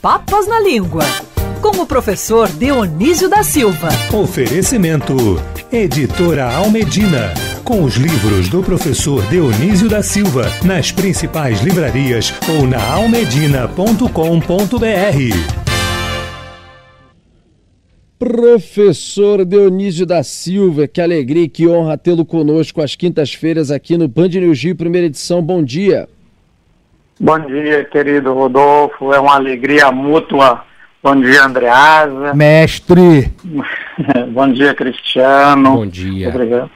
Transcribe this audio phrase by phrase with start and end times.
[0.00, 1.02] Papas na Língua,
[1.60, 3.88] com o professor Dionísio da Silva.
[4.14, 5.16] Oferecimento:
[5.72, 7.34] Editora Almedina.
[7.64, 14.08] Com os livros do professor Dionísio da Silva, nas principais livrarias ou na almedina.com.br.
[18.20, 24.06] Professor Dionísio da Silva, que alegria e que honra tê-lo conosco às quintas-feiras aqui no
[24.06, 25.42] Band News Rio, primeira edição.
[25.42, 26.08] Bom dia.
[27.20, 29.12] Bom dia, querido Rodolfo.
[29.12, 30.64] É uma alegria mútua.
[31.02, 32.32] Bom dia, Andreasa.
[32.32, 33.32] Mestre.
[34.32, 35.78] Bom dia, Cristiano.
[35.78, 36.28] Bom dia.
[36.28, 36.70] Obrigado.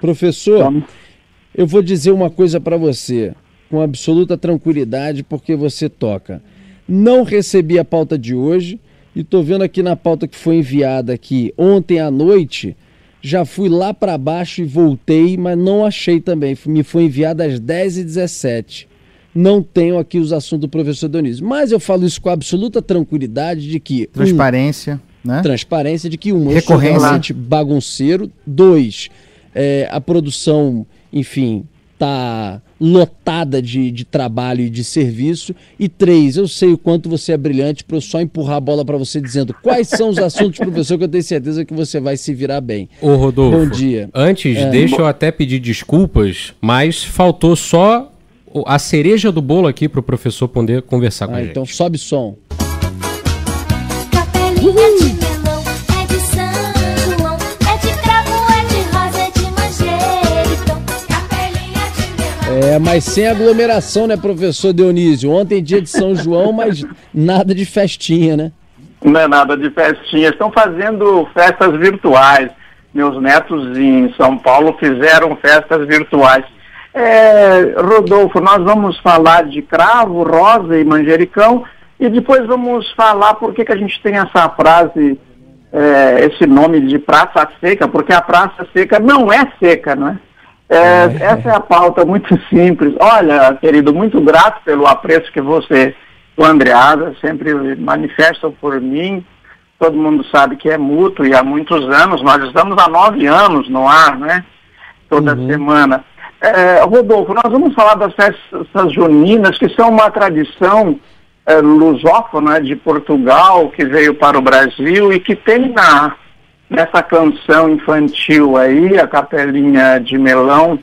[0.00, 0.84] Professor, Vamos.
[1.52, 3.34] eu vou dizer uma coisa para você,
[3.68, 6.40] com absoluta tranquilidade, porque você toca.
[6.88, 8.78] Não recebi a pauta de hoje
[9.14, 12.76] e estou vendo aqui na pauta que foi enviada aqui ontem à noite.
[13.20, 16.56] Já fui lá para baixo e voltei, mas não achei também.
[16.64, 18.91] Me foi enviada às 10h17.
[19.34, 21.46] Não tenho aqui os assuntos do professor Dionísio.
[21.46, 24.06] Mas eu falo isso com absoluta tranquilidade de que.
[24.08, 25.42] Transparência, um, né?
[25.42, 26.64] Transparência de que, um, eu Recorrência.
[26.66, 28.30] sou realmente bagunceiro.
[28.46, 29.08] Dois,
[29.54, 31.64] é, a produção, enfim,
[31.98, 35.54] tá lotada de, de trabalho e de serviço.
[35.78, 38.84] E três, eu sei o quanto você é brilhante para eu só empurrar a bola
[38.84, 42.16] para você dizendo quais são os assuntos, professor, que eu tenho certeza que você vai
[42.16, 42.88] se virar bem.
[43.00, 43.56] Ô, Rodolfo.
[43.56, 44.10] Bom dia.
[44.12, 48.11] Antes, é, deixa eu até pedir desculpas, mas faltou só
[48.66, 51.50] a cereja do bolo aqui para o professor poder conversar com ah, a gente.
[51.50, 52.36] Então sobe som.
[52.50, 52.58] É
[62.58, 62.74] é é.
[62.74, 65.30] É, mas sem aglomeração, né, professor Dionísio?
[65.30, 68.52] Ontem dia de São João, mas nada de festinha, né?
[69.02, 70.28] Não é nada de festinha.
[70.28, 72.50] Estão fazendo festas virtuais.
[72.94, 76.44] Meus netos em São Paulo fizeram festas virtuais.
[76.94, 81.64] É, Rodolfo, nós vamos falar de cravo, rosa e manjericão
[81.98, 85.18] e depois vamos falar por que, que a gente tem essa frase,
[85.72, 90.18] é, esse nome de praça seca, porque a praça seca não é seca, não é?
[90.68, 92.94] é essa é a pauta muito simples.
[93.00, 95.94] Olha, querido, muito grato pelo apreço que você,
[96.36, 99.24] o Andreada, sempre manifestam por mim.
[99.78, 103.68] Todo mundo sabe que é mútuo e há muitos anos, nós estamos há nove anos
[103.68, 104.44] no ar, né?
[105.08, 105.46] Toda uhum.
[105.46, 106.04] semana.
[106.42, 110.98] É, Rodolfo, nós vamos falar das festas juninas, que são uma tradição
[111.46, 116.16] é, lusófona de Portugal, que veio para o Brasil e que tem na,
[116.68, 120.80] nessa canção infantil aí, a Capelinha de Melão,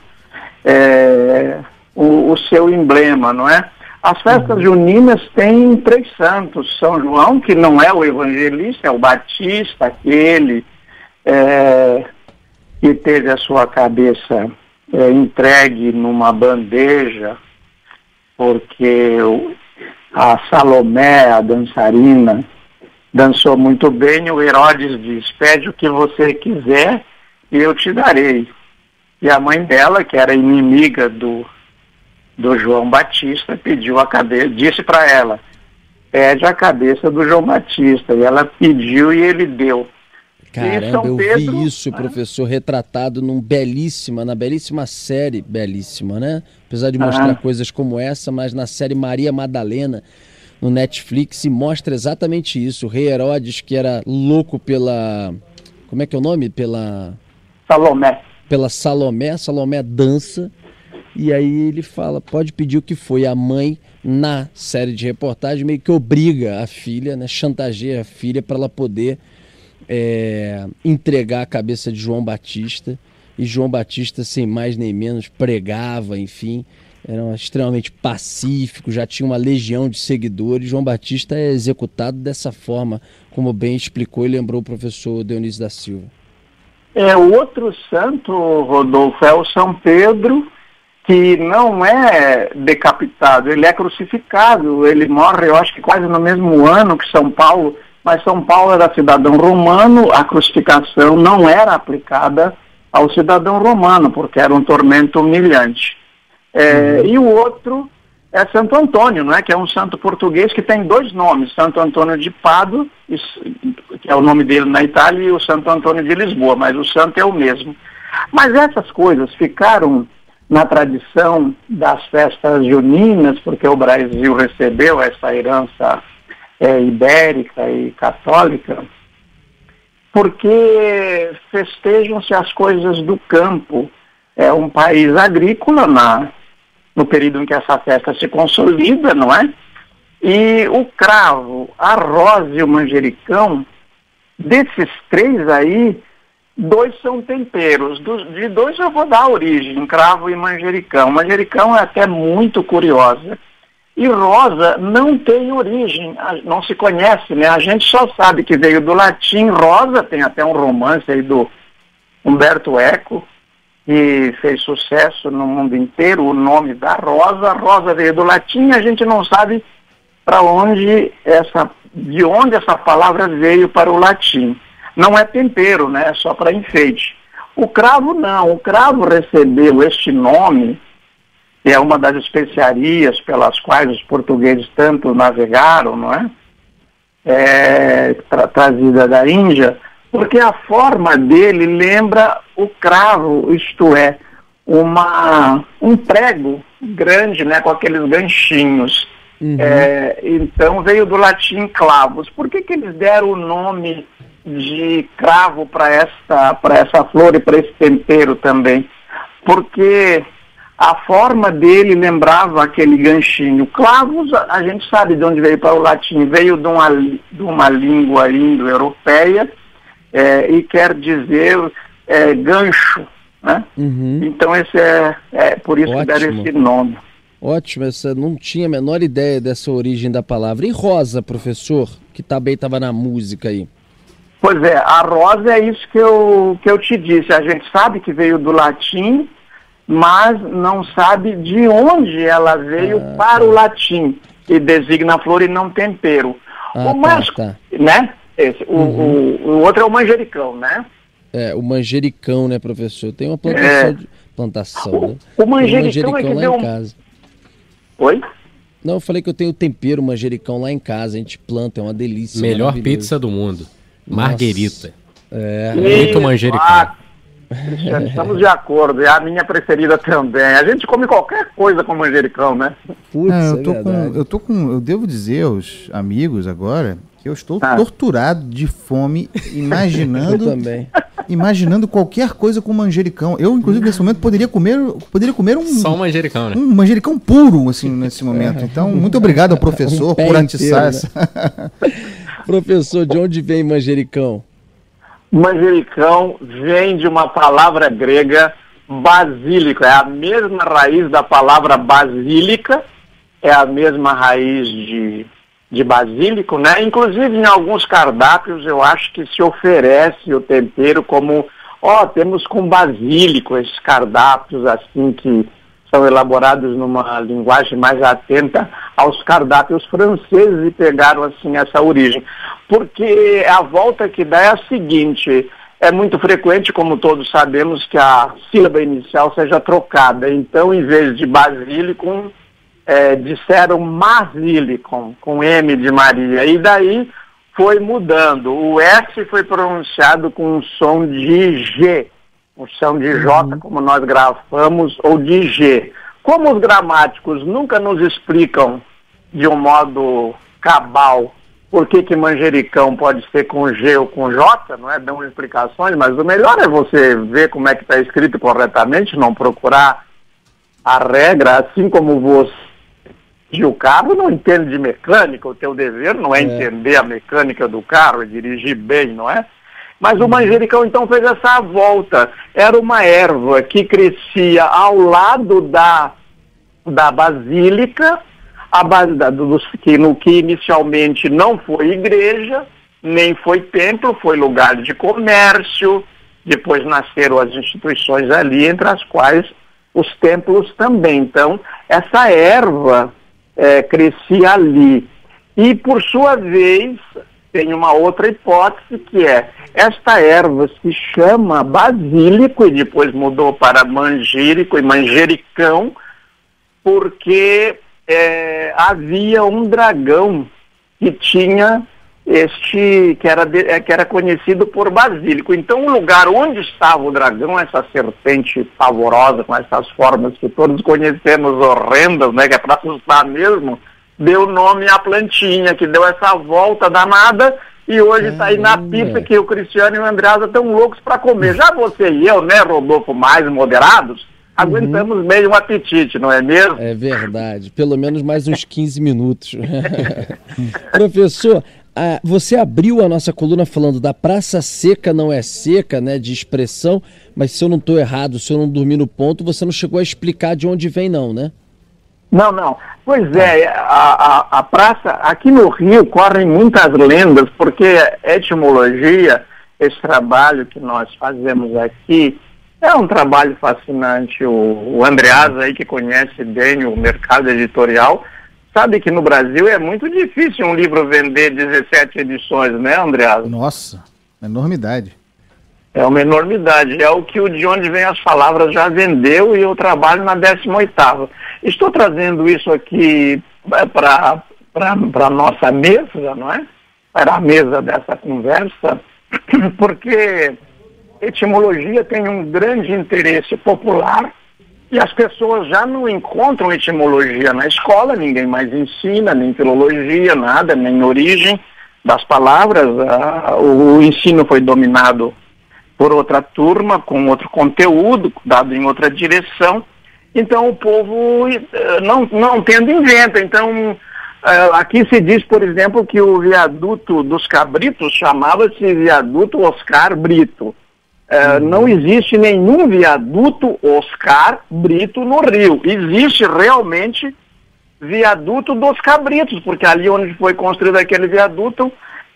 [0.63, 1.59] é,
[1.93, 3.69] o, o, seu emblema, não é?
[4.01, 6.79] As festas juninas têm três santos.
[6.79, 10.65] São João, que não é o evangelista, é o Batista, aquele
[11.25, 12.05] é,
[12.79, 14.49] que teve a sua cabeça
[14.93, 17.37] é, entregue numa bandeja,
[18.35, 19.17] porque
[20.13, 22.43] a Salomé, a dançarina,
[23.13, 24.29] dançou muito bem.
[24.31, 27.03] O Herodes diz: Pede o que você quiser
[27.51, 28.47] e eu te darei.
[29.21, 31.45] E a mãe dela, que era inimiga do,
[32.37, 35.39] do João Batista, pediu a cabeça, disse para ela:
[36.11, 38.13] Pede a cabeça do João Batista.
[38.13, 39.87] E ela pediu e ele deu.
[40.51, 46.41] Caramba, eu Pedro, vi isso, professor, retratado num belíssima, na belíssima série, belíssima, né?
[46.67, 50.03] Apesar de mostrar coisas como essa, mas na série Maria Madalena,
[50.59, 52.87] no Netflix, se mostra exatamente isso.
[52.87, 55.33] O rei Herodes, que era louco pela.
[55.87, 56.49] Como é que é o nome?
[56.49, 57.17] Pela.
[57.67, 58.21] Salomé.
[58.47, 60.51] Pela Salomé, Salomé dança.
[61.15, 63.25] E aí ele fala, pode pedir o que foi.
[63.25, 67.27] A mãe, na série de reportagem, meio que obriga a filha, né?
[67.27, 69.19] Chantageia a filha para ela poder
[69.89, 72.97] é, entregar a cabeça de João Batista.
[73.37, 76.65] E João Batista, sem mais nem menos, pregava, enfim,
[77.07, 80.69] era extremamente pacífico, já tinha uma legião de seguidores.
[80.69, 83.01] João Batista é executado dessa forma,
[83.31, 86.05] como bem explicou e lembrou o professor Dionísio da Silva.
[86.93, 88.31] É, o outro santo,
[88.63, 90.51] Rodolfo, é o São Pedro,
[91.05, 94.85] que não é decapitado, ele é crucificado.
[94.85, 98.73] Ele morre, eu acho que quase no mesmo ano que São Paulo mas São Paulo
[98.73, 102.55] era cidadão romano, a crucificação não era aplicada
[102.91, 105.97] ao cidadão romano, porque era um tormento humilhante.
[106.53, 107.05] É, uhum.
[107.05, 107.89] E o outro
[108.31, 109.41] é Santo Antônio, não é?
[109.41, 114.15] que é um santo português que tem dois nomes, Santo Antônio de Pado, que é
[114.15, 117.25] o nome dele na Itália, e o Santo Antônio de Lisboa, mas o santo é
[117.25, 117.75] o mesmo.
[118.31, 120.07] Mas essas coisas ficaram
[120.49, 126.01] na tradição das festas juninas, porque o Brasil recebeu essa herança
[126.59, 128.83] é, ibérica e católica,
[130.11, 133.89] porque festejam-se as coisas do campo.
[134.35, 136.31] É um país agrícola na,
[136.95, 139.49] no período em que essa festa se consolida, não é?
[140.21, 143.65] E o cravo, a rosa e o manjericão,
[144.37, 146.01] desses três aí,
[146.57, 148.01] dois são temperos.
[148.33, 151.11] De dois eu vou dar a origem, cravo e manjericão.
[151.11, 153.37] Manjericão é até muito curiosa.
[153.99, 156.15] E rosa não tem origem,
[156.45, 157.49] não se conhece, né?
[157.49, 161.51] A gente só sabe que veio do latim rosa, tem até um romance aí do
[162.23, 163.27] Humberto Eco,
[163.85, 167.51] que fez sucesso no mundo inteiro, o nome da rosa.
[167.51, 169.61] Rosa veio do latim, a gente não sabe
[170.23, 174.57] para onde essa, de onde essa palavra veio para o latim.
[174.95, 176.05] Não é tempero, né?
[176.07, 177.17] É só para enfeite.
[177.53, 180.79] O cravo não, o cravo recebeu este nome,
[181.69, 186.27] que é uma das especiarias pelas quais os portugueses tanto navegaram, não é?
[187.23, 189.77] É, tra- trazida da Índia,
[190.11, 194.17] porque a forma dele lembra o cravo, isto é,
[194.65, 199.07] uma, um prego grande, né, com aqueles ganchinhos.
[199.59, 202.27] É, então veio do latim clavos.
[202.31, 204.07] Por que, que eles deram o nome
[204.43, 208.89] de cravo para essa, para essa flor e para esse tempero também?
[209.45, 210.25] Porque
[210.79, 213.67] a forma dele lembrava aquele ganchinho.
[213.67, 217.67] Clavos, a gente sabe de onde veio para o latim, veio de uma, de uma
[217.67, 219.51] língua indo-europeia
[220.13, 221.69] é, e quer dizer
[222.07, 223.05] é, gancho.
[223.43, 223.61] Né?
[223.77, 224.21] Uhum.
[224.23, 226.41] Então esse é, é por isso que deram Ótimo.
[226.47, 226.97] esse nome.
[227.41, 230.65] Ótimo, essa não tinha a menor ideia dessa origem da palavra.
[230.65, 233.67] E rosa, professor, que também estava na música aí.
[234.41, 237.33] Pois é, a rosa é isso que eu, que eu te disse.
[237.33, 239.27] A gente sabe que veio do latim,
[239.91, 245.47] mas não sabe de onde ela veio Ah, para o latim, e designa flor e
[245.47, 246.35] não tempero.
[246.75, 247.77] Ah, o mais, tá, tá.
[247.83, 248.13] né?
[248.37, 250.85] Esse, o, o, o outro é o manjericão, né?
[251.33, 253.11] É, o manjericão, né, professor?
[253.11, 253.91] Tem uma plantação É.
[253.93, 254.09] de.
[254.35, 255.15] Plantação, O- né?
[255.37, 256.95] o manjericão é que lá deu em casa.
[257.97, 258.21] Oi?
[258.83, 261.15] Não, eu falei que eu tenho tempero manjericão lá em casa.
[261.15, 262.39] A gente planta, é uma delícia.
[262.41, 263.65] Melhor pizza do mundo.
[264.07, 264.93] Marguerita.
[265.31, 265.73] É.
[265.75, 266.61] Muito manjericão.
[266.65, 266.95] ah,
[267.49, 269.01] Cristiano, estamos de acordo.
[269.01, 270.41] É a minha preferida também.
[270.41, 272.75] A gente come qualquer coisa com manjericão, né?
[273.11, 274.17] Putz, Não, é eu tô com, verdade.
[274.17, 277.75] eu tô com, eu devo dizer aos amigos agora que eu estou Ah.
[277.75, 280.87] torturado de fome, Eu imaginando, também.
[281.27, 283.35] imaginando qualquer coisa com manjericão.
[283.39, 284.77] Eu, inclusive, nesse momento poderia comer,
[285.11, 286.55] poderia comer um, Só um manjericão, né?
[286.55, 288.63] um manjericão puro, assim, nesse momento.
[288.63, 291.71] Então, muito obrigado ao professor Um por atiçar inteiro, essa.
[292.45, 294.43] Professor, de onde vem manjericão?
[295.31, 298.53] Manjericão vem de uma palavra grega
[298.87, 302.83] basílico, é a mesma raiz da palavra basílica,
[303.41, 305.25] é a mesma raiz de,
[305.71, 306.81] de basílico, né?
[306.81, 311.47] Inclusive em alguns cardápios eu acho que se oferece o tempero como,
[311.79, 315.47] ó, temos com basílico esses cardápios assim que
[315.91, 322.23] são elaborados numa linguagem mais atenta aos cardápios franceses e pegaram assim essa origem.
[322.67, 325.49] Porque a volta que dá é a seguinte,
[325.79, 330.29] é muito frequente, como todos sabemos, que a sílaba inicial seja trocada.
[330.29, 332.31] Então, em vez de basílico,
[332.85, 336.45] é, disseram masílicon, com M de Maria.
[336.45, 337.09] E daí
[337.55, 338.53] foi mudando.
[338.53, 342.07] O S foi pronunciado com um som de G,
[342.67, 345.93] som de J, como nós grafamos, ou de G.
[346.23, 348.81] Como os gramáticos nunca nos explicam
[349.31, 351.33] de um modo cabal
[351.71, 354.97] por que, que manjericão pode ser com G ou com J, não é?
[354.97, 359.33] Dão explicações, mas o melhor é você ver como é que está escrito corretamente, não
[359.35, 360.05] procurar
[360.83, 362.51] a regra, assim como você
[363.51, 366.43] e o carro não entende de mecânica, o teu dever não é, É.
[366.43, 369.45] entender a mecânica do carro, é dirigir bem, não é?
[369.99, 372.31] Mas o manjericão então fez essa volta.
[372.53, 376.13] Era uma erva que crescia ao lado da,
[376.85, 378.19] da basílica,
[378.71, 382.65] a base da, dos, que, no que inicialmente não foi igreja,
[383.03, 386.03] nem foi templo, foi lugar de comércio,
[386.45, 389.45] depois nasceram as instituições ali, entre as quais
[389.93, 391.19] os templos também.
[391.19, 393.13] Então, essa erva
[393.57, 395.07] eh, crescia ali.
[395.57, 396.97] E, por sua vez,
[397.51, 403.83] tem uma outra hipótese que é, esta erva se chama basílico e depois mudou para
[403.83, 405.93] mangírico e manjericão,
[406.83, 410.47] porque eh, havia um dragão
[410.99, 411.83] que tinha
[412.25, 415.53] este que era, de- eh, que era conhecido por basílico.
[415.53, 420.81] Então, o lugar onde estava o dragão, essa serpente pavorosa, com essas formas que todos
[420.81, 423.79] conhecemos horrendas, né, que é para assustar mesmo,
[424.19, 427.57] deu nome à plantinha, que deu essa volta danada
[427.87, 431.17] e hoje está aí na pizza que o Cristiano e o Andreasa estão loucos para
[431.17, 431.55] comer.
[431.55, 436.75] Já você e eu, né, Rodolfo, mais moderados, aguentamos meio um apetite, não é mesmo?
[436.77, 437.71] É verdade.
[437.71, 439.55] Pelo menos mais uns 15 minutos.
[440.91, 441.63] Professor,
[441.95, 446.19] ah, você abriu a nossa coluna falando da praça seca não é seca, né?
[446.19, 447.01] De expressão,
[447.35, 449.99] mas se eu não estou errado, se eu não dormir no ponto, você não chegou
[449.99, 451.51] a explicar de onde vem, não, né?
[452.31, 452.77] Não, não.
[453.03, 459.45] Pois é, a, a, a praça, aqui no Rio correm muitas lendas, porque etimologia,
[459.79, 462.39] esse trabalho que nós fazemos aqui,
[462.79, 464.43] é um trabalho fascinante.
[464.45, 468.23] O, o Andreas aí, que conhece bem o mercado editorial,
[468.73, 473.49] sabe que no Brasil é muito difícil um livro vender 17 edições, né, Andreas?
[473.49, 474.03] Nossa,
[474.41, 475.18] enormidade.
[475.99, 477.03] É uma enormidade.
[477.03, 480.33] É o que o De Onde Vem as Palavras já vendeu e eu trabalho na
[480.33, 481.27] 18ª.
[481.61, 483.43] Estou trazendo isso aqui
[483.91, 484.41] para
[485.25, 486.65] a nossa mesa, não é?
[487.11, 489.01] Para a mesa dessa conversa,
[489.77, 490.53] porque
[491.21, 494.31] etimologia tem um grande interesse popular
[494.89, 500.77] e as pessoas já não encontram etimologia na escola, ninguém mais ensina, nem filologia, nada,
[500.77, 501.59] nem origem
[502.05, 502.87] das palavras.
[503.01, 505.33] Ah, o ensino foi dominado
[505.99, 509.83] por outra turma, com outro conteúdo, dado em outra direção.
[510.33, 513.41] Então o povo eh, não, não tendo inventa.
[513.41, 513.97] Então
[514.45, 520.73] eh, aqui se diz, por exemplo, que o viaduto dos Cabritos chamava-se viaduto Oscar Brito.
[521.27, 525.81] Eh, Não existe nenhum viaduto Oscar Brito no Rio.
[525.83, 527.35] Existe realmente
[527.99, 531.91] viaduto dos Cabritos, porque ali onde foi construído aquele viaduto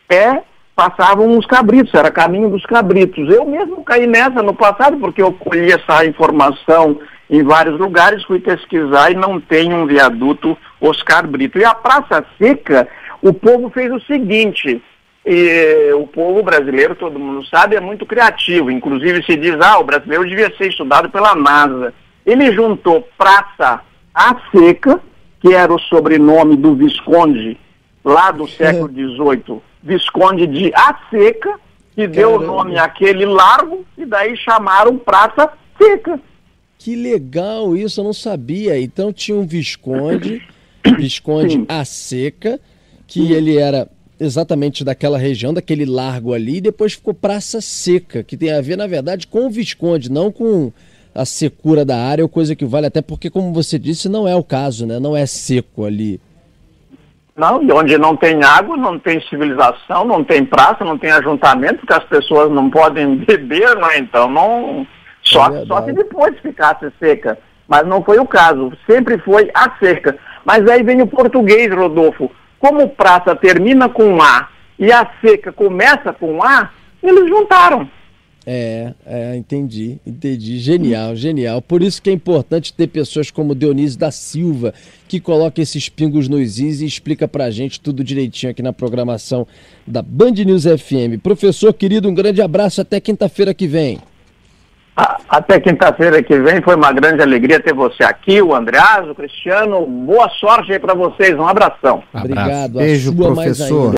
[0.10, 0.42] é
[0.76, 3.30] passavam os cabritos, era caminho dos cabritos.
[3.30, 7.00] Eu mesmo caí nessa no passado, porque eu colhi essa informação
[7.30, 11.58] em vários lugares, fui pesquisar e não tem um viaduto Oscar Brito.
[11.58, 12.88] E a Praça Seca,
[13.22, 14.82] o povo fez o seguinte,
[15.26, 18.70] e o povo brasileiro, todo mundo sabe, é muito criativo.
[18.70, 21.94] Inclusive se diz, ah, o brasileiro devia ser estudado pela NASA.
[22.26, 23.82] Ele juntou Praça
[24.14, 25.00] A Seca,
[25.40, 27.58] que era o sobrenome do Visconde,
[28.04, 31.60] lá do século XVIII, Visconde de A Seca,
[31.94, 36.20] que deu o nome àquele largo, e daí chamaram Praça Seca.
[36.80, 38.80] Que legal isso, eu não sabia.
[38.80, 40.42] Então tinha um Visconde,
[40.98, 42.60] Visconde A Seca,
[43.06, 43.88] que ele era
[44.20, 48.78] exatamente daquela região, daquele largo ali, e depois ficou Praça Seca, que tem a ver,
[48.78, 50.72] na verdade, com o Visconde, não com
[51.14, 54.36] a secura da área ou coisa que vale, até porque, como você disse, não é
[54.36, 55.00] o caso, né?
[55.00, 56.20] Não é seco ali.
[57.36, 61.80] Não, e onde não tem água, não tem civilização, não tem praça, não tem ajuntamento,
[61.80, 63.98] porque as pessoas não podem beber, né?
[63.98, 64.86] Então não.
[65.24, 65.94] Só, É só se verdade.
[65.94, 67.38] depois ficasse seca.
[67.68, 68.72] Mas não foi o caso.
[68.86, 70.18] Sempre foi a seca.
[70.46, 72.30] Mas aí vem o português, Rodolfo.
[72.60, 74.48] Como praça termina com A
[74.78, 76.70] e a seca começa com A,
[77.02, 77.90] eles juntaram.
[78.46, 80.60] É, é, entendi, entendi.
[80.60, 81.62] Genial, genial.
[81.62, 84.74] Por isso que é importante ter pessoas como Dionísio da Silva,
[85.08, 89.48] que coloca esses pingos nos is e explica pra gente tudo direitinho aqui na programação
[89.88, 91.22] da Band News FM.
[91.24, 94.00] Professor querido, um grande abraço até quinta-feira que vem.
[94.96, 99.16] A- Até quinta-feira que vem foi uma grande alegria ter você aqui, o Andreas, o
[99.16, 99.84] Cristiano.
[99.88, 101.34] Boa sorte aí para vocês.
[101.36, 102.04] Um abração.
[102.14, 102.26] Abraço.
[102.42, 102.74] Obrigado.
[102.74, 103.64] Beijo, professor.
[103.82, 103.92] ainda.